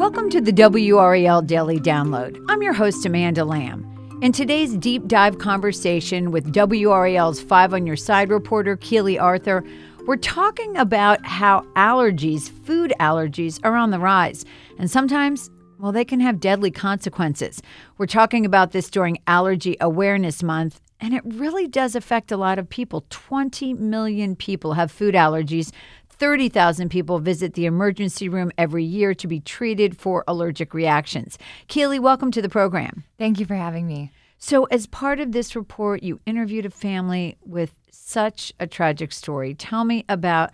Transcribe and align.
Welcome 0.00 0.30
to 0.30 0.40
the 0.40 0.52
WRAL 0.52 1.46
Daily 1.46 1.78
Download. 1.78 2.42
I'm 2.48 2.62
your 2.62 2.72
host, 2.72 3.04
Amanda 3.04 3.44
Lamb. 3.44 3.86
In 4.22 4.32
today's 4.32 4.74
deep 4.76 5.06
dive 5.06 5.38
conversation 5.38 6.30
with 6.30 6.52
WRAL's 6.52 7.40
Five 7.40 7.74
on 7.74 7.86
Your 7.86 7.96
Side 7.96 8.30
reporter, 8.30 8.76
Keely 8.76 9.18
Arthur, 9.18 9.62
we're 10.06 10.16
talking 10.16 10.76
about 10.76 11.24
how 11.24 11.60
allergies, 11.76 12.50
food 12.50 12.92
allergies, 12.98 13.60
are 13.62 13.76
on 13.76 13.90
the 13.90 14.00
rise. 14.00 14.44
And 14.78 14.90
sometimes, 14.90 15.50
well, 15.78 15.92
they 15.92 16.04
can 16.04 16.18
have 16.20 16.40
deadly 16.40 16.70
consequences. 16.70 17.62
We're 17.98 18.06
talking 18.06 18.44
about 18.44 18.72
this 18.72 18.90
during 18.90 19.18
Allergy 19.26 19.76
Awareness 19.80 20.42
Month, 20.42 20.80
and 21.00 21.14
it 21.14 21.22
really 21.24 21.66
does 21.66 21.94
affect 21.94 22.30
a 22.30 22.36
lot 22.36 22.58
of 22.58 22.68
people. 22.68 23.04
20 23.10 23.74
million 23.74 24.36
people 24.36 24.74
have 24.74 24.92
food 24.92 25.14
allergies. 25.14 25.72
30,000 26.08 26.90
people 26.90 27.18
visit 27.18 27.54
the 27.54 27.64
emergency 27.64 28.28
room 28.28 28.52
every 28.58 28.84
year 28.84 29.14
to 29.14 29.26
be 29.26 29.40
treated 29.40 29.96
for 29.96 30.22
allergic 30.28 30.74
reactions. 30.74 31.38
Keely, 31.68 31.98
welcome 31.98 32.30
to 32.30 32.42
the 32.42 32.48
program. 32.48 33.04
Thank 33.18 33.40
you 33.40 33.46
for 33.46 33.54
having 33.54 33.86
me. 33.86 34.12
So, 34.36 34.64
as 34.64 34.86
part 34.86 35.20
of 35.20 35.32
this 35.32 35.56
report, 35.56 36.02
you 36.02 36.20
interviewed 36.26 36.66
a 36.66 36.70
family 36.70 37.36
with 37.44 37.74
such 37.90 38.52
a 38.60 38.66
tragic 38.66 39.12
story. 39.12 39.54
Tell 39.54 39.84
me 39.84 40.04
about 40.08 40.50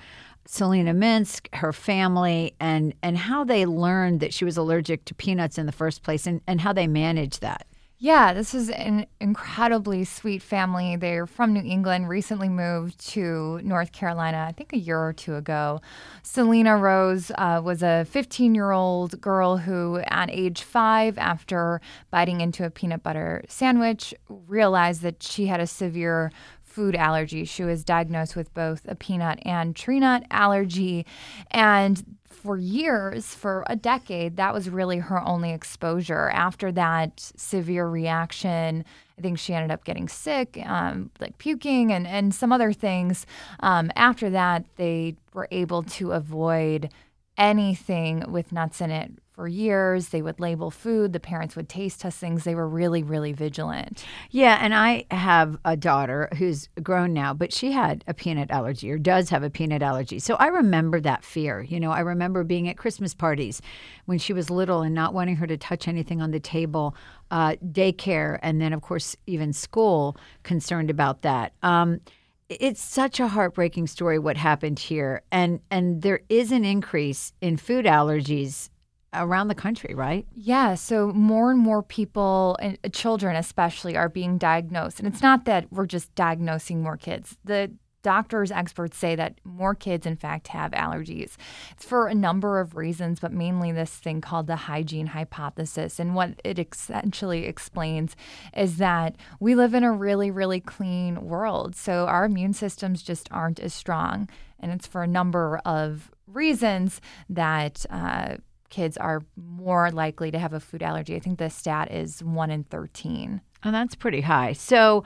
Selena 0.46 0.94
Minsk, 0.94 1.48
her 1.54 1.72
family, 1.72 2.54
and, 2.60 2.94
and 3.02 3.16
how 3.16 3.44
they 3.44 3.66
learned 3.66 4.20
that 4.20 4.34
she 4.34 4.44
was 4.44 4.56
allergic 4.56 5.04
to 5.06 5.14
peanuts 5.14 5.58
in 5.58 5.66
the 5.66 5.72
first 5.72 6.02
place 6.02 6.26
and, 6.26 6.40
and 6.46 6.60
how 6.60 6.72
they 6.72 6.86
managed 6.86 7.40
that. 7.40 7.66
Yeah, 7.98 8.34
this 8.34 8.54
is 8.54 8.68
an 8.68 9.06
incredibly 9.20 10.04
sweet 10.04 10.42
family. 10.42 10.96
They're 10.96 11.26
from 11.26 11.54
New 11.54 11.62
England, 11.62 12.10
recently 12.10 12.50
moved 12.50 12.98
to 13.12 13.58
North 13.64 13.92
Carolina, 13.92 14.44
I 14.46 14.52
think 14.52 14.74
a 14.74 14.78
year 14.78 14.98
or 14.98 15.14
two 15.14 15.34
ago. 15.34 15.80
Selena 16.22 16.76
Rose 16.76 17.32
uh, 17.38 17.62
was 17.64 17.82
a 17.82 18.04
15 18.04 18.54
year 18.54 18.70
old 18.70 19.18
girl 19.22 19.56
who, 19.56 20.00
at 20.08 20.28
age 20.30 20.60
five, 20.60 21.16
after 21.16 21.80
biting 22.10 22.42
into 22.42 22.66
a 22.66 22.70
peanut 22.70 23.02
butter 23.02 23.42
sandwich, 23.48 24.12
realized 24.28 25.00
that 25.00 25.22
she 25.22 25.46
had 25.46 25.60
a 25.60 25.66
severe 25.66 26.30
food 26.62 26.94
allergy. 26.94 27.46
She 27.46 27.64
was 27.64 27.82
diagnosed 27.82 28.36
with 28.36 28.52
both 28.52 28.82
a 28.86 28.94
peanut 28.94 29.38
and 29.46 29.74
tree 29.74 30.00
nut 30.00 30.24
allergy. 30.30 31.06
And 31.50 32.04
for 32.46 32.56
years, 32.56 33.34
for 33.34 33.64
a 33.66 33.74
decade, 33.74 34.36
that 34.36 34.54
was 34.54 34.70
really 34.70 34.98
her 34.98 35.20
only 35.26 35.50
exposure. 35.50 36.30
After 36.30 36.70
that 36.72 37.32
severe 37.36 37.88
reaction, 37.88 38.84
I 39.18 39.20
think 39.20 39.38
she 39.38 39.52
ended 39.52 39.72
up 39.72 39.82
getting 39.82 40.08
sick, 40.08 40.56
um, 40.64 41.10
like 41.18 41.38
puking 41.38 41.92
and, 41.92 42.06
and 42.06 42.32
some 42.32 42.52
other 42.52 42.72
things. 42.72 43.26
Um, 43.60 43.90
after 43.96 44.30
that, 44.30 44.64
they 44.76 45.16
were 45.34 45.48
able 45.50 45.82
to 45.82 46.12
avoid 46.12 46.90
anything 47.36 48.24
with 48.30 48.52
nuts 48.52 48.80
in 48.80 48.92
it 48.92 49.10
for 49.36 49.46
years. 49.46 50.08
They 50.08 50.22
would 50.22 50.40
label 50.40 50.70
food. 50.70 51.12
The 51.12 51.20
parents 51.20 51.54
would 51.56 51.68
taste 51.68 52.00
test 52.00 52.18
things. 52.18 52.44
They 52.44 52.54
were 52.54 52.66
really, 52.66 53.02
really 53.02 53.32
vigilant. 53.32 54.04
Yeah, 54.30 54.58
and 54.60 54.74
I 54.74 55.04
have 55.10 55.58
a 55.64 55.76
daughter 55.76 56.30
who's 56.38 56.70
grown 56.82 57.12
now, 57.12 57.34
but 57.34 57.52
she 57.52 57.72
had 57.72 58.02
a 58.06 58.14
peanut 58.14 58.50
allergy 58.50 58.90
or 58.90 58.96
does 58.96 59.28
have 59.28 59.42
a 59.42 59.50
peanut 59.50 59.82
allergy. 59.82 60.18
So 60.18 60.36
I 60.36 60.46
remember 60.46 61.00
that 61.00 61.22
fear. 61.22 61.60
You 61.60 61.78
know, 61.78 61.92
I 61.92 62.00
remember 62.00 62.44
being 62.44 62.66
at 62.66 62.78
Christmas 62.78 63.12
parties 63.12 63.60
when 64.06 64.16
she 64.18 64.32
was 64.32 64.48
little 64.48 64.80
and 64.80 64.94
not 64.94 65.12
wanting 65.12 65.36
her 65.36 65.46
to 65.46 65.58
touch 65.58 65.86
anything 65.86 66.22
on 66.22 66.30
the 66.30 66.40
table, 66.40 66.96
uh, 67.30 67.56
daycare, 67.62 68.38
and 68.42 68.58
then, 68.58 68.72
of 68.72 68.80
course, 68.80 69.16
even 69.26 69.52
school, 69.52 70.16
concerned 70.44 70.88
about 70.88 71.20
that. 71.22 71.52
Um, 71.62 72.00
it's 72.48 72.80
such 72.80 73.20
a 73.20 73.28
heartbreaking 73.28 73.88
story 73.88 74.20
what 74.20 74.36
happened 74.36 74.78
here 74.78 75.20
and 75.32 75.58
and 75.68 76.02
there 76.02 76.20
is 76.28 76.52
an 76.52 76.64
increase 76.64 77.32
in 77.40 77.56
food 77.56 77.86
allergies 77.86 78.68
around 79.14 79.48
the 79.48 79.54
country, 79.54 79.94
right? 79.94 80.26
Yeah. 80.34 80.74
So 80.74 81.08
more 81.12 81.50
and 81.50 81.58
more 81.58 81.82
people, 81.82 82.56
and 82.60 82.78
children 82.92 83.36
especially, 83.36 83.96
are 83.96 84.08
being 84.08 84.38
diagnosed. 84.38 84.98
And 84.98 85.08
it's 85.08 85.22
not 85.22 85.44
that 85.46 85.72
we're 85.72 85.86
just 85.86 86.14
diagnosing 86.14 86.82
more 86.82 86.96
kids. 86.96 87.38
The 87.44 87.72
doctors, 88.02 88.52
experts 88.52 88.96
say 88.96 89.16
that 89.16 89.34
more 89.42 89.74
kids, 89.74 90.06
in 90.06 90.14
fact, 90.14 90.46
have 90.46 90.70
allergies. 90.70 91.34
It's 91.72 91.84
for 91.84 92.06
a 92.06 92.14
number 92.14 92.60
of 92.60 92.76
reasons, 92.76 93.18
but 93.18 93.32
mainly 93.32 93.72
this 93.72 93.90
thing 93.90 94.20
called 94.20 94.46
the 94.46 94.54
hygiene 94.54 95.08
hypothesis. 95.08 95.98
And 95.98 96.14
what 96.14 96.40
it 96.44 96.56
essentially 96.56 97.46
explains 97.46 98.14
is 98.56 98.76
that 98.76 99.16
we 99.40 99.56
live 99.56 99.74
in 99.74 99.82
a 99.82 99.90
really, 99.90 100.30
really 100.30 100.60
clean 100.60 101.24
world. 101.24 101.74
So 101.74 102.06
our 102.06 102.26
immune 102.26 102.52
systems 102.52 103.02
just 103.02 103.28
aren't 103.32 103.58
as 103.58 103.74
strong. 103.74 104.28
And 104.60 104.70
it's 104.70 104.86
for 104.86 105.02
a 105.02 105.08
number 105.08 105.60
of 105.64 106.12
reasons 106.28 107.00
that. 107.28 107.84
Uh, 107.90 108.36
kids 108.68 108.96
are 108.96 109.22
more 109.36 109.90
likely 109.90 110.30
to 110.30 110.38
have 110.38 110.52
a 110.52 110.60
food 110.60 110.82
allergy. 110.82 111.16
I 111.16 111.20
think 111.20 111.38
the 111.38 111.50
stat 111.50 111.90
is 111.90 112.22
1 112.22 112.50
in 112.50 112.64
13. 112.64 113.40
And 113.62 113.74
that's 113.74 113.94
pretty 113.94 114.20
high. 114.20 114.52
So 114.52 115.04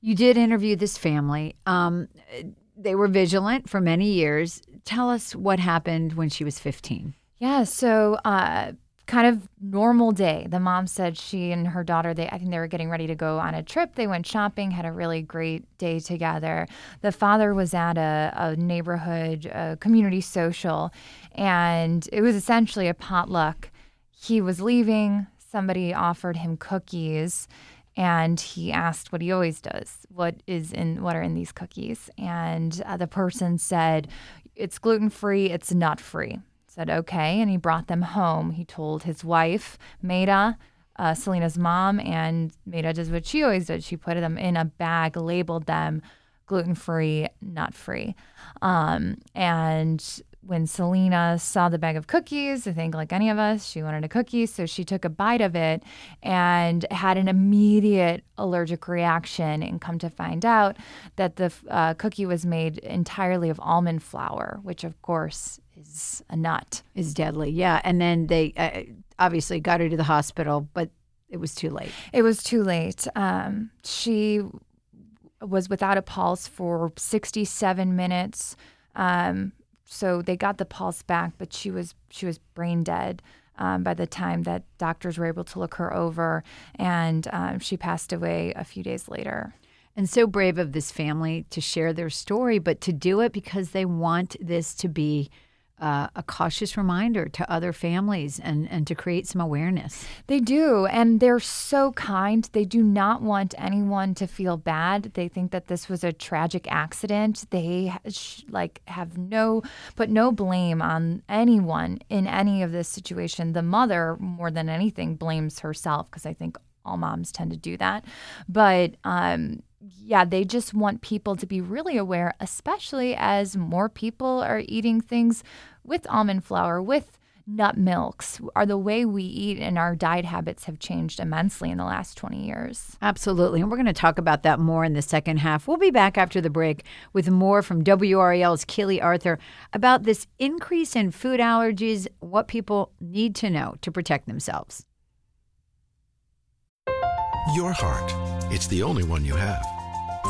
you 0.00 0.14
did 0.14 0.36
interview 0.36 0.76
this 0.76 0.98
family. 0.98 1.56
Um, 1.66 2.08
they 2.76 2.94
were 2.94 3.08
vigilant 3.08 3.68
for 3.68 3.80
many 3.80 4.10
years. 4.10 4.62
Tell 4.84 5.10
us 5.10 5.34
what 5.34 5.58
happened 5.58 6.14
when 6.14 6.28
she 6.28 6.44
was 6.44 6.58
15. 6.58 7.14
Yeah, 7.38 7.64
so 7.64 8.18
uh, 8.24 8.72
kind 9.06 9.26
of 9.26 9.48
normal 9.60 10.10
day. 10.10 10.46
The 10.48 10.60
mom 10.60 10.86
said 10.86 11.16
she 11.16 11.52
and 11.52 11.68
her 11.68 11.84
daughter, 11.84 12.12
they 12.12 12.28
I 12.28 12.38
think 12.38 12.50
they 12.50 12.58
were 12.58 12.66
getting 12.66 12.90
ready 12.90 13.06
to 13.06 13.14
go 13.14 13.38
on 13.38 13.54
a 13.54 13.62
trip. 13.62 13.94
They 13.94 14.06
went 14.06 14.26
shopping, 14.26 14.72
had 14.72 14.84
a 14.84 14.92
really 14.92 15.22
great 15.22 15.64
day 15.78 16.00
together. 16.00 16.66
The 17.02 17.12
father 17.12 17.54
was 17.54 17.72
at 17.72 17.96
a, 17.96 18.32
a 18.36 18.56
neighborhood 18.56 19.46
a 19.46 19.76
community 19.76 20.20
social, 20.20 20.92
and 21.32 22.08
it 22.12 22.20
was 22.20 22.34
essentially 22.34 22.88
a 22.88 22.94
potluck. 22.94 23.70
He 24.10 24.40
was 24.40 24.60
leaving. 24.60 25.26
Somebody 25.38 25.94
offered 25.94 26.36
him 26.36 26.56
cookies 26.56 27.48
and 27.96 28.40
he 28.40 28.72
asked 28.72 29.10
what 29.10 29.22
he 29.22 29.32
always 29.32 29.60
does 29.60 29.98
what 30.12 30.34
is 30.46 30.72
in 30.72 31.02
what 31.02 31.16
are 31.16 31.22
in 31.22 31.34
these 31.34 31.52
cookies 31.52 32.10
and 32.18 32.82
uh, 32.84 32.96
the 32.96 33.06
person 33.06 33.56
said 33.56 34.08
it's 34.54 34.78
gluten 34.78 35.08
free 35.08 35.46
it's 35.46 35.72
nut 35.72 36.00
free 36.00 36.38
said, 36.76 36.90
okay. 36.90 37.40
And 37.40 37.50
he 37.50 37.56
brought 37.56 37.88
them 37.88 38.02
home. 38.02 38.52
He 38.52 38.64
told 38.64 39.02
his 39.02 39.24
wife, 39.24 39.78
Maida, 40.02 40.58
uh, 40.98 41.14
Selena's 41.14 41.58
mom, 41.58 41.98
and 42.00 42.52
Maida 42.64 42.92
does 42.92 43.10
what 43.10 43.26
she 43.26 43.42
always 43.42 43.66
did. 43.66 43.82
She 43.82 43.96
put 43.96 44.14
them 44.14 44.38
in 44.38 44.56
a 44.56 44.64
bag, 44.64 45.16
labeled 45.16 45.66
them 45.66 46.02
gluten 46.46 46.74
free, 46.74 47.28
nut 47.42 47.74
free. 47.74 48.14
Um, 48.62 49.18
and 49.34 50.22
when 50.42 50.66
Selena 50.66 51.38
saw 51.40 51.68
the 51.68 51.78
bag 51.78 51.96
of 51.96 52.06
cookies, 52.06 52.68
I 52.68 52.72
think 52.72 52.94
like 52.94 53.12
any 53.12 53.30
of 53.30 53.38
us, 53.38 53.66
she 53.66 53.82
wanted 53.82 54.04
a 54.04 54.08
cookie. 54.08 54.46
So 54.46 54.64
she 54.64 54.84
took 54.84 55.04
a 55.04 55.08
bite 55.08 55.40
of 55.40 55.56
it 55.56 55.82
and 56.22 56.86
had 56.92 57.18
an 57.18 57.26
immediate 57.26 58.22
allergic 58.38 58.86
reaction. 58.86 59.62
And 59.62 59.80
come 59.80 59.98
to 59.98 60.08
find 60.08 60.44
out 60.44 60.76
that 61.16 61.36
the 61.36 61.52
uh, 61.68 61.94
cookie 61.94 62.26
was 62.26 62.46
made 62.46 62.78
entirely 62.78 63.50
of 63.50 63.58
almond 63.60 64.04
flour, 64.04 64.60
which 64.62 64.84
of 64.84 65.02
course 65.02 65.58
is 65.76 66.22
a 66.28 66.36
nut. 66.36 66.82
Is 66.94 67.14
deadly, 67.14 67.50
yeah. 67.50 67.80
And 67.84 68.00
then 68.00 68.26
they 68.26 68.52
uh, 68.56 68.92
obviously 69.18 69.60
got 69.60 69.80
her 69.80 69.88
to 69.88 69.96
the 69.96 70.04
hospital, 70.04 70.68
but 70.74 70.90
it 71.28 71.38
was 71.38 71.54
too 71.54 71.70
late. 71.70 71.90
It 72.12 72.22
was 72.22 72.42
too 72.42 72.62
late. 72.62 73.06
Um, 73.14 73.70
she 73.84 74.42
was 75.40 75.68
without 75.68 75.98
a 75.98 76.02
pulse 76.02 76.46
for 76.46 76.92
67 76.96 77.94
minutes. 77.94 78.56
Um, 78.94 79.52
so 79.84 80.22
they 80.22 80.36
got 80.36 80.58
the 80.58 80.64
pulse 80.64 81.02
back, 81.02 81.32
but 81.38 81.52
she 81.52 81.70
was 81.70 81.94
she 82.10 82.26
was 82.26 82.38
brain 82.38 82.82
dead. 82.82 83.22
Um, 83.58 83.82
by 83.82 83.94
the 83.94 84.06
time 84.06 84.42
that 84.42 84.64
doctors 84.76 85.16
were 85.16 85.24
able 85.24 85.44
to 85.44 85.58
look 85.58 85.76
her 85.76 85.94
over, 85.94 86.44
and 86.74 87.26
um, 87.32 87.58
she 87.58 87.78
passed 87.78 88.12
away 88.12 88.52
a 88.54 88.64
few 88.64 88.82
days 88.82 89.08
later. 89.08 89.54
And 89.96 90.10
so 90.10 90.26
brave 90.26 90.58
of 90.58 90.72
this 90.72 90.92
family 90.92 91.46
to 91.48 91.62
share 91.62 91.94
their 91.94 92.10
story, 92.10 92.58
but 92.58 92.82
to 92.82 92.92
do 92.92 93.20
it 93.20 93.32
because 93.32 93.70
they 93.70 93.86
want 93.86 94.36
this 94.38 94.74
to 94.74 94.88
be 94.88 95.30
uh, 95.80 96.08
a 96.16 96.22
cautious 96.22 96.76
reminder 96.76 97.28
to 97.28 97.50
other 97.50 97.72
families 97.72 98.38
and, 98.38 98.70
and 98.70 98.86
to 98.86 98.94
create 98.94 99.26
some 99.26 99.40
awareness. 99.40 100.06
They 100.26 100.40
do, 100.40 100.86
and 100.86 101.20
they're 101.20 101.40
so 101.40 101.92
kind. 101.92 102.48
They 102.52 102.64
do 102.64 102.82
not 102.82 103.20
want 103.22 103.54
anyone 103.58 104.14
to 104.16 104.26
feel 104.26 104.56
bad. 104.56 105.12
They 105.14 105.28
think 105.28 105.50
that 105.50 105.66
this 105.66 105.88
was 105.88 106.02
a 106.02 106.12
tragic 106.12 106.70
accident. 106.70 107.44
They 107.50 107.92
sh- 108.08 108.42
like 108.48 108.80
have 108.86 109.18
no 109.18 109.62
put 109.96 110.08
no 110.08 110.32
blame 110.32 110.80
on 110.80 111.22
anyone 111.28 111.98
in 112.08 112.26
any 112.26 112.62
of 112.62 112.72
this 112.72 112.88
situation. 112.88 113.52
The 113.52 113.62
mother, 113.62 114.16
more 114.18 114.50
than 114.50 114.68
anything, 114.68 115.16
blames 115.16 115.58
herself 115.60 116.10
because 116.10 116.24
I 116.24 116.32
think 116.32 116.56
all 116.86 116.96
moms 116.96 117.32
tend 117.32 117.50
to 117.50 117.56
do 117.56 117.76
that. 117.76 118.04
But 118.48 118.94
um, 119.04 119.62
yeah, 120.02 120.24
they 120.24 120.44
just 120.44 120.74
want 120.74 121.00
people 121.00 121.36
to 121.36 121.46
be 121.46 121.60
really 121.60 121.96
aware, 121.96 122.34
especially 122.40 123.14
as 123.16 123.56
more 123.56 123.88
people 123.88 124.42
are 124.42 124.62
eating 124.66 125.00
things 125.00 125.44
with 125.84 126.06
almond 126.08 126.44
flour, 126.44 126.82
with 126.82 127.18
nut 127.46 127.76
milks, 127.76 128.40
are 128.56 128.66
the 128.66 128.76
way 128.76 129.04
we 129.04 129.22
eat 129.22 129.58
and 129.58 129.78
our 129.78 129.94
diet 129.94 130.24
habits 130.24 130.64
have 130.64 130.80
changed 130.80 131.20
immensely 131.20 131.70
in 131.70 131.78
the 131.78 131.84
last 131.84 132.16
20 132.16 132.44
years. 132.44 132.96
Absolutely. 133.00 133.60
And 133.60 133.70
we're 133.70 133.76
going 133.76 133.86
to 133.86 133.92
talk 133.92 134.18
about 134.18 134.42
that 134.42 134.58
more 134.58 134.84
in 134.84 134.94
the 134.94 135.02
second 135.02 135.36
half. 135.38 135.68
We'll 135.68 135.76
be 135.76 135.92
back 135.92 136.18
after 136.18 136.40
the 136.40 136.50
break 136.50 136.84
with 137.12 137.30
more 137.30 137.62
from 137.62 137.84
WRAL's 137.84 138.64
Keely 138.64 139.00
Arthur 139.00 139.38
about 139.72 140.02
this 140.02 140.26
increase 140.40 140.96
in 140.96 141.12
food 141.12 141.38
allergies, 141.38 142.08
what 142.18 142.48
people 142.48 142.90
need 143.00 143.36
to 143.36 143.50
know 143.50 143.76
to 143.82 143.92
protect 143.92 144.26
themselves. 144.26 144.84
Your 147.54 147.72
heart. 147.72 148.12
It's 148.52 148.66
the 148.66 148.82
only 148.82 149.04
one 149.04 149.24
you 149.24 149.36
have. 149.36 149.75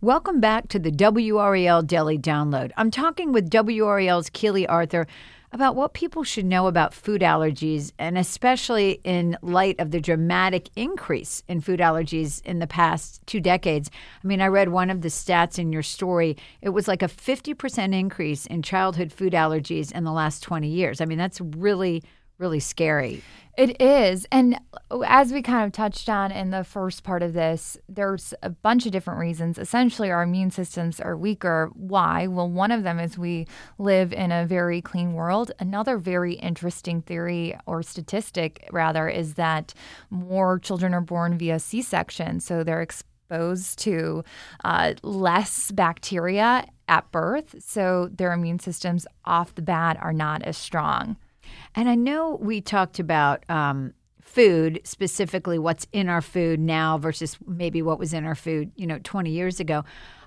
Welcome 0.00 0.38
back 0.38 0.68
to 0.68 0.78
the 0.78 0.92
WRAL 0.92 1.84
Daily 1.84 2.18
Download. 2.18 2.70
I'm 2.76 2.90
talking 2.90 3.32
with 3.32 3.50
WRAL's 3.50 4.30
Keely 4.30 4.66
Arthur 4.66 5.06
about 5.50 5.74
what 5.74 5.94
people 5.94 6.22
should 6.22 6.44
know 6.44 6.66
about 6.66 6.94
food 6.94 7.22
allergies, 7.22 7.90
and 7.98 8.18
especially 8.18 9.00
in 9.02 9.36
light 9.42 9.80
of 9.80 9.90
the 9.90 10.00
dramatic 10.00 10.68
increase 10.76 11.42
in 11.48 11.60
food 11.60 11.80
allergies 11.80 12.44
in 12.44 12.58
the 12.58 12.66
past 12.66 13.26
two 13.26 13.40
decades. 13.40 13.90
I 14.22 14.26
mean, 14.26 14.40
I 14.40 14.46
read 14.46 14.68
one 14.68 14.90
of 14.90 15.00
the 15.00 15.08
stats 15.08 15.58
in 15.58 15.72
your 15.72 15.82
story. 15.82 16.36
It 16.60 16.68
was 16.68 16.86
like 16.86 17.02
a 17.02 17.08
50% 17.08 17.94
increase 17.98 18.46
in 18.46 18.62
childhood 18.62 19.12
food 19.12 19.32
allergies 19.32 19.90
in 19.90 20.04
the 20.04 20.12
last 20.12 20.42
20 20.42 20.68
years. 20.68 21.00
I 21.00 21.06
mean, 21.06 21.18
that's 21.18 21.40
really, 21.40 22.04
really 22.38 22.60
scary. 22.60 23.22
It 23.56 23.82
is. 23.82 24.24
And 24.30 24.60
as 25.04 25.32
we 25.32 25.42
kind 25.42 25.66
of 25.66 25.72
touched 25.72 26.08
on 26.08 26.30
in 26.30 26.50
the 26.50 26.62
first 26.62 27.02
part 27.02 27.24
of 27.24 27.32
this, 27.32 27.76
there's 27.88 28.32
a 28.40 28.50
bunch 28.50 28.86
of 28.86 28.92
different 28.92 29.18
reasons. 29.18 29.58
Essentially, 29.58 30.12
our 30.12 30.22
immune 30.22 30.52
systems 30.52 31.00
are 31.00 31.16
weaker. 31.16 31.72
Why? 31.74 32.28
Well, 32.28 32.48
one 32.48 32.70
of 32.70 32.84
them 32.84 33.00
is 33.00 33.18
we 33.18 33.48
live 33.76 34.12
in 34.12 34.30
a 34.30 34.46
very 34.46 34.80
clean 34.80 35.12
world. 35.14 35.50
Another 35.58 35.98
very 35.98 36.34
interesting 36.34 37.02
theory 37.02 37.58
or 37.66 37.82
statistic, 37.82 38.68
rather, 38.70 39.08
is 39.08 39.34
that 39.34 39.74
more 40.08 40.60
children 40.60 40.94
are 40.94 41.00
born 41.00 41.36
via 41.36 41.58
C 41.58 41.82
section. 41.82 42.38
So 42.38 42.62
they're 42.62 42.80
exposed 42.80 43.80
to 43.80 44.22
uh, 44.64 44.94
less 45.02 45.72
bacteria 45.72 46.64
at 46.86 47.10
birth. 47.10 47.56
So 47.58 48.08
their 48.12 48.32
immune 48.32 48.60
systems 48.60 49.04
off 49.24 49.56
the 49.56 49.62
bat 49.62 49.98
are 50.00 50.12
not 50.12 50.44
as 50.44 50.56
strong. 50.56 51.16
And 51.74 51.88
I 51.88 51.94
know 51.94 52.38
we 52.40 52.60
talked 52.60 52.98
about 52.98 53.44
um, 53.50 53.92
food, 54.20 54.80
specifically 54.84 55.58
what's 55.58 55.86
in 55.92 56.08
our 56.08 56.20
food 56.20 56.60
now 56.60 56.98
versus 56.98 57.38
maybe 57.46 57.82
what 57.82 57.98
was 57.98 58.12
in 58.12 58.24
our 58.24 58.34
food, 58.34 58.70
you 58.76 58.86
know, 58.86 58.98
20 59.02 59.30
years 59.30 59.60
ago. 59.60 59.84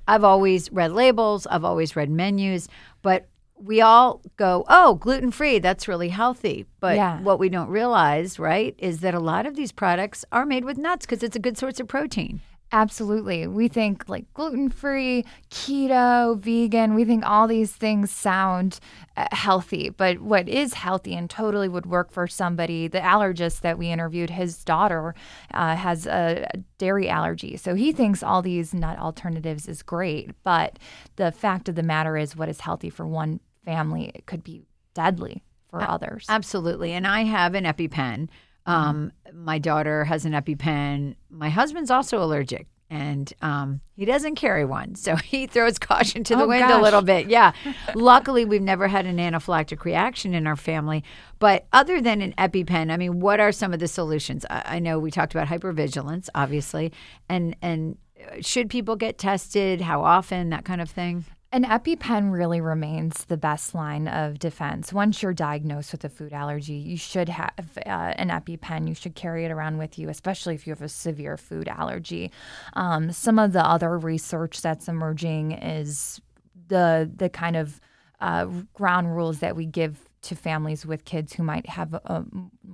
I've 0.07 0.23
always 0.23 0.71
read 0.71 0.91
labels, 0.91 1.45
I've 1.47 1.63
always 1.63 1.95
read 1.95 2.09
menus, 2.09 2.67
but 3.01 3.27
we 3.55 3.79
all 3.79 4.21
go, 4.37 4.65
oh, 4.67 4.95
gluten 4.95 5.29
free, 5.29 5.59
that's 5.59 5.87
really 5.87 6.09
healthy. 6.09 6.65
But 6.79 6.95
Yeah. 6.95 7.21
what 7.21 7.37
we 7.37 7.47
don't 7.47 7.69
realize, 7.69 8.39
right, 8.39 8.73
is 8.79 9.01
that 9.01 9.13
a 9.13 9.19
lot 9.19 9.45
of 9.45 9.55
these 9.55 9.71
products 9.71 10.25
are 10.31 10.45
made 10.47 10.65
with 10.65 10.79
nuts 10.79 11.05
because 11.05 11.21
it's 11.21 11.35
a 11.35 11.39
good 11.39 11.57
source 11.59 11.79
of 11.79 11.87
protein. 11.87 12.41
Absolutely. 12.73 13.47
We 13.47 13.67
think 13.67 14.07
like 14.07 14.33
gluten 14.33 14.69
free, 14.69 15.25
keto, 15.49 16.39
vegan, 16.39 16.95
we 16.95 17.03
think 17.03 17.25
all 17.25 17.45
these 17.45 17.73
things 17.73 18.11
sound 18.11 18.79
uh, 19.17 19.27
healthy. 19.33 19.89
But 19.89 20.21
what 20.21 20.47
is 20.47 20.73
healthy 20.75 21.13
and 21.15 21.29
totally 21.29 21.67
would 21.67 21.85
work 21.85 22.11
for 22.11 22.27
somebody, 22.27 22.87
the 22.87 22.99
allergist 22.99 23.59
that 23.61 23.77
we 23.77 23.89
interviewed, 23.89 24.29
his 24.29 24.63
daughter 24.63 25.13
uh, 25.53 25.75
has 25.75 26.07
a 26.07 26.47
dairy 26.77 27.09
allergy. 27.09 27.57
So 27.57 27.75
he 27.75 27.91
thinks 27.91 28.23
all 28.23 28.41
these 28.41 28.73
nut 28.73 28.97
alternatives 28.97 29.67
is 29.67 29.83
great. 29.83 30.31
But 30.43 30.79
the 31.17 31.31
fact 31.33 31.67
of 31.67 31.75
the 31.75 31.83
matter 31.83 32.15
is, 32.15 32.37
what 32.37 32.47
is 32.47 32.61
healthy 32.61 32.89
for 32.89 33.05
one 33.05 33.41
family, 33.65 34.11
it 34.15 34.25
could 34.27 34.43
be 34.45 34.61
deadly 34.93 35.43
for 35.69 35.81
others. 35.81 36.25
Absolutely. 36.29 36.93
And 36.93 37.05
I 37.05 37.23
have 37.23 37.53
an 37.53 37.65
EpiPen. 37.65 38.29
Um, 38.65 39.11
my 39.33 39.59
daughter 39.59 40.03
has 40.05 40.25
an 40.25 40.33
EpiPen. 40.33 41.15
My 41.29 41.49
husband's 41.49 41.91
also 41.91 42.23
allergic. 42.23 42.67
And 42.89 43.31
um, 43.41 43.79
he 43.95 44.03
doesn't 44.03 44.35
carry 44.35 44.65
one, 44.65 44.95
so 44.95 45.15
he 45.33 45.47
throws 45.47 45.79
caution 45.79 46.25
to 46.25 46.35
the 46.35 46.43
Oh, 46.43 46.47
wind 46.47 46.69
a 46.69 46.81
little 46.81 47.01
bit. 47.01 47.29
Yeah, 47.29 47.53
luckily 47.95 48.43
we've 48.43 48.61
never 48.61 48.89
had 48.89 49.05
an 49.05 49.15
anaphylactic 49.15 49.85
reaction 49.85 50.33
in 50.33 50.45
our 50.45 50.57
family. 50.57 51.01
But 51.39 51.67
other 51.71 52.01
than 52.01 52.21
an 52.21 52.33
EpiPen, 52.37 52.91
I 52.91 52.97
mean, 52.97 53.21
what 53.21 53.39
are 53.39 53.53
some 53.53 53.71
of 53.71 53.79
the 53.79 53.87
solutions? 53.87 54.45
I, 54.49 54.63
I 54.65 54.79
know 54.79 54.99
we 54.99 55.09
talked 55.09 55.33
about 55.33 55.47
hypervigilance, 55.47 56.27
obviously, 56.35 56.91
and 57.29 57.55
and 57.61 57.97
uh, 58.19 58.41
should 58.41 58.69
people 58.69 58.97
get 58.97 59.17
tested? 59.17 59.79
How 59.79 60.03
often? 60.03 60.49
That 60.49 60.65
kind 60.65 60.81
of 60.81 60.89
thing. 60.89 61.23
An 61.53 61.65
EpiPen 61.65 62.31
really 62.31 62.61
remains 62.61 63.25
the 63.25 63.35
best 63.35 63.75
line 63.75 64.07
of 64.07 64.39
defense. 64.39 64.93
Once 64.93 65.21
you're 65.21 65.33
diagnosed 65.33 65.91
with 65.91 66.05
a 66.05 66.09
food 66.09 66.31
allergy, 66.31 66.75
you 66.75 66.95
should 66.95 67.27
have 67.27 67.51
uh, 67.85 67.89
an 67.89 68.29
EpiPen. 68.29 68.87
You 68.87 68.95
should 68.95 69.15
carry 69.15 69.43
it 69.43 69.51
around 69.51 69.77
with 69.77 69.99
you, 69.99 70.07
especially 70.07 70.55
if 70.55 70.65
you 70.65 70.71
have 70.71 70.81
a 70.81 70.87
severe 70.87 71.35
food 71.35 71.67
allergy. 71.67 72.31
Um, 72.73 73.11
some 73.11 73.37
of 73.37 73.51
the 73.51 73.65
other 73.65 73.97
research 73.97 74.61
that's 74.61 74.87
emerging 74.87 75.51
is 75.51 76.21
the 76.67 77.11
the 77.13 77.27
kind 77.27 77.57
of 77.57 77.81
uh, 78.21 78.45
ground 78.73 79.13
rules 79.13 79.39
that 79.39 79.55
we 79.55 79.65
give 79.65 80.07
to 80.21 80.35
families 80.35 80.85
with 80.85 81.03
kids 81.03 81.33
who 81.33 81.43
might 81.43 81.67
have 81.67 81.93
a 81.93 82.23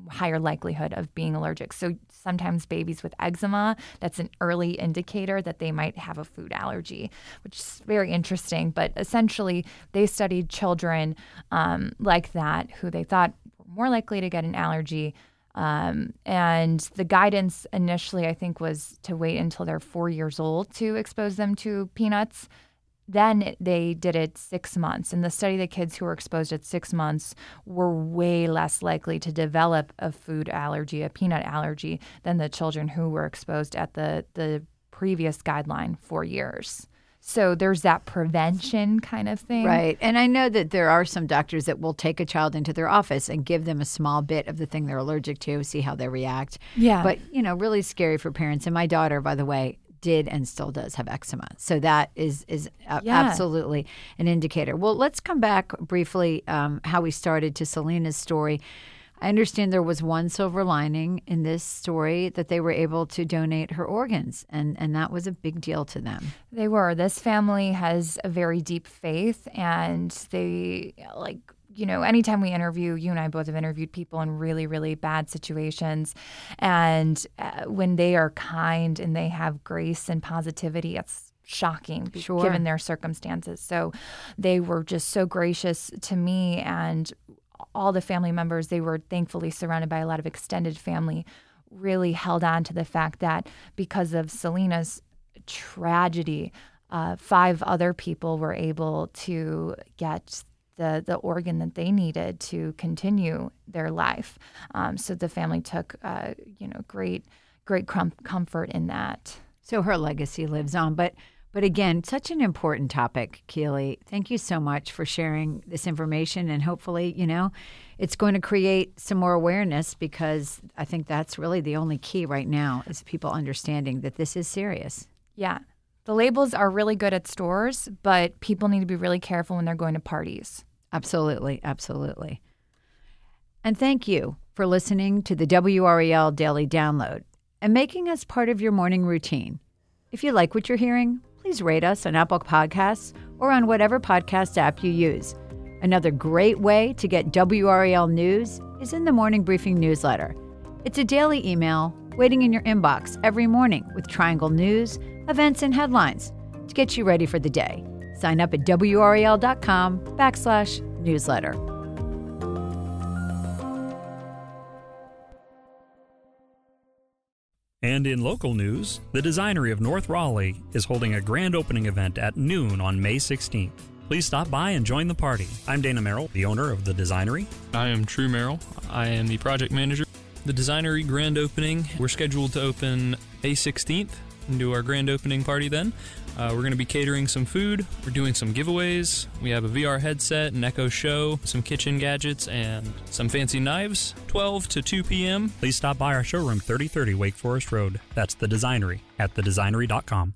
higher 0.09 0.37
likelihood 0.37 0.93
of 0.93 1.13
being 1.15 1.33
allergic. 1.33 1.73
So 1.73 1.95
sometimes 2.27 2.65
babies 2.65 3.03
with 3.03 3.15
eczema, 3.21 3.77
that's 4.01 4.19
an 4.19 4.29
early 4.41 4.71
indicator 4.71 5.41
that 5.41 5.59
they 5.59 5.71
might 5.71 5.97
have 5.97 6.17
a 6.17 6.25
food 6.25 6.51
allergy, 6.51 7.09
which 7.45 7.57
is 7.57 7.81
very 7.87 8.11
interesting. 8.11 8.69
But 8.71 8.91
essentially, 8.97 9.65
they 9.93 10.05
studied 10.05 10.49
children 10.49 11.15
um, 11.51 11.93
like 11.99 12.33
that 12.33 12.69
who 12.69 12.91
they 12.91 13.05
thought 13.05 13.31
were 13.57 13.75
more 13.75 13.89
likely 13.89 14.19
to 14.19 14.29
get 14.29 14.43
an 14.43 14.55
allergy. 14.55 15.15
Um, 15.55 16.13
and 16.25 16.81
the 16.95 17.05
guidance 17.05 17.65
initially, 17.71 18.27
I 18.27 18.33
think, 18.33 18.59
was 18.59 18.99
to 19.03 19.15
wait 19.15 19.37
until 19.37 19.65
they're 19.65 19.79
four 19.79 20.09
years 20.09 20.37
old 20.37 20.73
to 20.75 20.95
expose 20.95 21.37
them 21.37 21.55
to 21.55 21.89
peanuts 21.95 22.49
then 23.07 23.55
they 23.59 23.93
did 23.93 24.15
it 24.15 24.37
six 24.37 24.75
months. 24.75 25.13
In 25.13 25.21
the 25.21 25.29
study, 25.29 25.57
the 25.57 25.67
kids 25.67 25.95
who 25.95 26.05
were 26.05 26.13
exposed 26.13 26.51
at 26.51 26.65
six 26.65 26.93
months 26.93 27.35
were 27.65 27.93
way 27.93 28.47
less 28.47 28.81
likely 28.81 29.19
to 29.19 29.31
develop 29.31 29.93
a 29.99 30.11
food 30.11 30.49
allergy, 30.49 31.03
a 31.03 31.09
peanut 31.09 31.45
allergy, 31.45 31.99
than 32.23 32.37
the 32.37 32.49
children 32.49 32.89
who 32.89 33.09
were 33.09 33.25
exposed 33.25 33.75
at 33.75 33.93
the, 33.93 34.25
the 34.33 34.63
previous 34.91 35.37
guideline, 35.41 35.97
four 35.99 36.23
years. 36.23 36.87
So 37.19 37.55
there's 37.55 37.81
that 37.81 38.05
prevention 38.05 39.01
kind 39.01 39.27
of 39.27 39.39
thing. 39.39 39.65
Right. 39.65 39.97
And 39.99 40.17
I 40.17 40.27
know 40.27 40.47
that 40.47 40.71
there 40.71 40.89
are 40.89 41.03
some 41.03 41.27
doctors 41.27 41.65
that 41.65 41.79
will 41.79 41.93
take 41.93 42.21
a 42.21 42.25
child 42.25 42.55
into 42.55 42.71
their 42.71 42.87
office 42.87 43.27
and 43.27 43.45
give 43.45 43.65
them 43.65 43.81
a 43.81 43.85
small 43.85 44.21
bit 44.21 44.47
of 44.47 44.57
the 44.57 44.65
thing 44.65 44.85
they're 44.85 44.97
allergic 44.97 45.39
to, 45.39 45.61
see 45.63 45.81
how 45.81 45.93
they 45.93 46.07
react. 46.07 46.57
Yeah. 46.77 47.03
But, 47.03 47.19
you 47.31 47.41
know, 47.41 47.55
really 47.55 47.81
scary 47.81 48.17
for 48.17 48.31
parents. 48.31 48.65
And 48.65 48.73
my 48.73 48.87
daughter, 48.87 49.19
by 49.19 49.35
the 49.35 49.45
way, 49.45 49.77
did 50.07 50.27
and 50.33 50.47
still 50.47 50.71
does 50.71 50.95
have 50.95 51.07
eczema. 51.15 51.47
So 51.57 51.73
that 51.89 52.05
is 52.15 52.45
is 52.47 52.63
a- 52.89 53.01
Yeah. 53.03 53.19
absolutely 53.23 53.81
an 54.19 54.27
indicator. 54.27 54.75
Well, 54.83 54.95
let's 54.95 55.19
come 55.19 55.39
back 55.39 55.65
briefly 55.93 56.31
um, 56.47 56.79
how 56.91 56.99
we 57.01 57.11
started 57.11 57.51
to 57.55 57.65
Selena's 57.65 58.15
story. 58.27 58.59
I 59.19 59.29
understand 59.29 59.73
there 59.73 59.81
was 59.93 60.01
one 60.03 60.29
silver 60.29 60.63
lining 60.63 61.21
in 61.25 61.41
this 61.43 61.63
story 61.63 62.29
that 62.37 62.47
they 62.49 62.59
were 62.65 62.75
able 62.85 63.05
to 63.07 63.25
donate 63.25 63.71
her 63.71 63.83
organs, 63.99 64.45
and, 64.57 64.77
and 64.81 64.95
that 64.95 65.09
was 65.11 65.25
a 65.27 65.31
big 65.31 65.59
deal 65.59 65.83
to 65.85 65.99
them. 65.99 66.21
They 66.51 66.67
were. 66.67 66.93
This 66.93 67.17
family 67.17 67.71
has 67.71 68.19
a 68.23 68.29
very 68.29 68.61
deep 68.61 68.85
faith, 68.85 69.47
and 69.55 70.11
they 70.29 70.93
like 71.15 71.39
you 71.77 71.85
know, 71.85 72.01
anytime 72.01 72.41
we 72.41 72.49
interview, 72.49 72.95
you 72.95 73.11
and 73.11 73.19
I 73.19 73.27
both 73.27 73.45
have 73.45 73.55
interviewed 73.55 73.91
people 73.91 74.19
in 74.21 74.31
really, 74.31 74.65
really 74.65 74.95
bad 74.95 75.29
situations. 75.29 76.15
And 76.57 77.23
uh, 77.37 77.65
when 77.65 77.97
they 77.97 78.15
are 78.15 78.31
kind 78.31 78.99
and 78.99 79.15
they 79.15 79.27
have 79.27 79.63
grace 79.63 80.09
and 80.09 80.23
positivity, 80.23 80.97
it's 80.97 81.31
shocking 81.43 82.11
Sure. 82.15 82.41
given 82.41 82.63
their 82.63 82.79
circumstances. 82.79 83.59
So 83.61 83.93
they 84.39 84.59
were 84.59 84.83
just 84.83 85.09
so 85.09 85.27
gracious 85.27 85.91
to 86.01 86.15
me 86.15 86.61
and 86.61 87.13
all 87.75 87.91
the 87.91 88.01
family 88.01 88.31
members. 88.31 88.69
They 88.69 88.81
were 88.81 88.97
thankfully 88.97 89.51
surrounded 89.51 89.87
by 89.87 89.99
a 89.99 90.07
lot 90.07 90.19
of 90.19 90.25
extended 90.25 90.79
family, 90.79 91.27
really 91.69 92.13
held 92.13 92.43
on 92.43 92.63
to 92.63 92.73
the 92.73 92.85
fact 92.85 93.19
that 93.19 93.47
because 93.75 94.15
of 94.15 94.31
Selena's 94.31 95.03
tragedy, 95.45 96.51
uh, 96.89 97.17
five 97.17 97.61
other 97.61 97.93
people 97.93 98.39
were 98.39 98.53
able 98.53 99.07
to 99.13 99.75
get 99.97 100.43
the 100.77 101.03
the 101.05 101.15
organ 101.15 101.59
that 101.59 101.75
they 101.75 101.91
needed 101.91 102.39
to 102.39 102.73
continue 102.77 103.51
their 103.67 103.91
life. 103.91 104.39
Um, 104.73 104.97
so 104.97 105.15
the 105.15 105.29
family 105.29 105.61
took, 105.61 105.95
uh, 106.03 106.33
you 106.59 106.67
know, 106.67 106.81
great 106.87 107.25
great 107.65 107.87
com- 107.87 108.13
comfort 108.23 108.69
in 108.69 108.87
that. 108.87 109.37
So 109.61 109.81
her 109.81 109.97
legacy 109.97 110.47
lives 110.47 110.73
on. 110.73 110.95
But 110.95 111.13
but 111.53 111.63
again, 111.63 112.03
such 112.03 112.29
an 112.29 112.39
important 112.39 112.91
topic, 112.91 113.41
Keely. 113.47 113.97
Thank 114.05 114.29
you 114.29 114.37
so 114.37 114.59
much 114.59 114.91
for 114.91 115.05
sharing 115.05 115.63
this 115.65 115.87
information 115.87 116.49
and 116.49 116.61
hopefully, 116.61 117.13
you 117.17 117.25
know, 117.25 117.51
it's 117.97 118.15
going 118.15 118.35
to 118.35 118.39
create 118.39 118.99
some 118.99 119.17
more 119.17 119.33
awareness 119.33 119.95
because 119.95 120.61
I 120.77 120.85
think 120.85 121.07
that's 121.07 121.39
really 121.39 121.61
the 121.61 121.75
only 121.75 121.97
key 121.97 122.25
right 122.25 122.47
now 122.47 122.83
is 122.85 123.01
people 123.03 123.31
understanding 123.31 124.01
that 124.01 124.17
this 124.17 124.35
is 124.35 124.47
serious. 124.47 125.07
Yeah. 125.35 125.59
The 126.05 126.13
labels 126.13 126.53
are 126.53 126.69
really 126.69 126.95
good 126.95 127.13
at 127.13 127.27
stores, 127.27 127.89
but 128.03 128.39
people 128.39 128.67
need 128.67 128.81
to 128.81 128.85
be 128.85 128.95
really 128.95 129.19
careful 129.19 129.55
when 129.55 129.65
they're 129.65 129.75
going 129.75 129.95
to 129.95 129.99
parties. 129.99 130.63
Absolutely, 130.97 131.59
absolutely. 131.63 132.41
And 133.63 133.77
thank 133.77 134.07
you 134.07 134.35
for 134.55 134.65
listening 134.65 135.21
to 135.21 135.35
the 135.35 135.45
WRAL 135.45 136.35
Daily 136.35 136.65
Download 136.65 137.21
and 137.61 137.71
making 137.71 138.09
us 138.09 138.23
part 138.23 138.49
of 138.49 138.61
your 138.61 138.71
morning 138.71 139.05
routine. 139.05 139.59
If 140.11 140.23
you 140.23 140.31
like 140.31 140.55
what 140.55 140.67
you're 140.67 140.77
hearing, 140.79 141.19
please 141.39 141.61
rate 141.61 141.83
us 141.83 142.07
on 142.07 142.15
Apple 142.15 142.39
Podcasts 142.39 143.13
or 143.37 143.51
on 143.51 143.67
whatever 143.67 143.99
podcast 143.99 144.57
app 144.57 144.83
you 144.83 144.89
use. 144.89 145.35
Another 145.83 146.09
great 146.09 146.61
way 146.61 146.93
to 146.93 147.07
get 147.07 147.31
WRAL 147.31 148.09
news 148.09 148.59
is 148.81 148.91
in 148.91 149.05
the 149.05 149.11
Morning 149.11 149.43
Briefing 149.43 149.79
newsletter. 149.79 150.35
It's 150.83 150.97
a 150.97 151.03
daily 151.03 151.47
email 151.47 151.95
waiting 152.15 152.41
in 152.41 152.51
your 152.51 152.63
inbox 152.63 153.19
every 153.23 153.45
morning 153.45 153.85
with 153.93 154.07
Triangle 154.07 154.49
news, 154.49 154.97
events, 155.27 155.61
and 155.61 155.75
headlines 155.75 156.33
to 156.67 156.73
get 156.73 156.97
you 156.97 157.03
ready 157.03 157.27
for 157.27 157.37
the 157.37 157.51
day. 157.51 157.83
Sign 158.19 158.41
up 158.41 158.53
at 158.53 158.61
WRAL.com 158.61 159.99
backslash 160.17 160.81
newsletter. 161.07 161.53
And 167.81 168.05
in 168.05 168.21
local 168.21 168.53
news, 168.53 168.99
the 169.13 169.21
Designery 169.21 169.71
of 169.71 169.79
North 169.79 170.09
Raleigh 170.09 170.55
is 170.73 170.85
holding 170.85 171.15
a 171.15 171.21
grand 171.21 171.55
opening 171.55 171.85
event 171.85 172.17
at 172.17 172.35
noon 172.35 172.81
on 172.81 173.01
May 173.01 173.15
16th. 173.15 173.71
Please 174.07 174.25
stop 174.25 174.49
by 174.49 174.71
and 174.71 174.85
join 174.85 175.07
the 175.07 175.15
party. 175.15 175.47
I'm 175.67 175.81
Dana 175.81 176.01
Merrill, 176.01 176.29
the 176.33 176.45
owner 176.45 176.71
of 176.71 176.85
the 176.85 176.93
Designery. 176.93 177.45
I 177.73 177.87
am 177.87 178.05
True 178.05 178.29
Merrill. 178.29 178.59
I 178.89 179.07
am 179.07 179.27
the 179.27 179.37
project 179.37 179.71
manager. 179.71 180.05
The 180.45 180.53
Designery 180.53 181.05
grand 181.05 181.37
opening, 181.37 181.85
we're 181.99 182.07
scheduled 182.07 182.53
to 182.53 182.61
open 182.61 183.15
May 183.43 183.53
16th 183.53 184.11
do 184.55 184.73
our 184.73 184.81
grand 184.81 185.09
opening 185.09 185.43
party 185.43 185.67
then. 185.69 185.93
Uh, 186.37 186.49
we're 186.51 186.61
going 186.61 186.71
to 186.71 186.77
be 186.77 186.85
catering 186.85 187.27
some 187.27 187.45
food. 187.45 187.85
We're 188.05 188.11
doing 188.11 188.33
some 188.33 188.53
giveaways. 188.53 189.27
We 189.41 189.49
have 189.49 189.65
a 189.65 189.69
VR 189.69 189.99
headset, 189.99 190.53
an 190.53 190.63
Echo 190.63 190.87
Show, 190.87 191.39
some 191.43 191.63
kitchen 191.63 191.97
gadgets, 191.97 192.47
and 192.47 192.93
some 193.05 193.27
fancy 193.27 193.59
knives. 193.59 194.13
12 194.27 194.67
to 194.69 194.81
2 194.81 195.03
p.m. 195.03 195.49
Please 195.59 195.75
stop 195.75 195.97
by 195.97 196.13
our 196.13 196.23
showroom 196.23 196.59
3030 196.59 197.15
Wake 197.15 197.35
Forest 197.35 197.71
Road. 197.71 197.99
That's 198.13 198.35
the 198.35 198.47
Designery 198.47 198.99
at 199.17 199.33
thedesignery.com. 199.33 200.35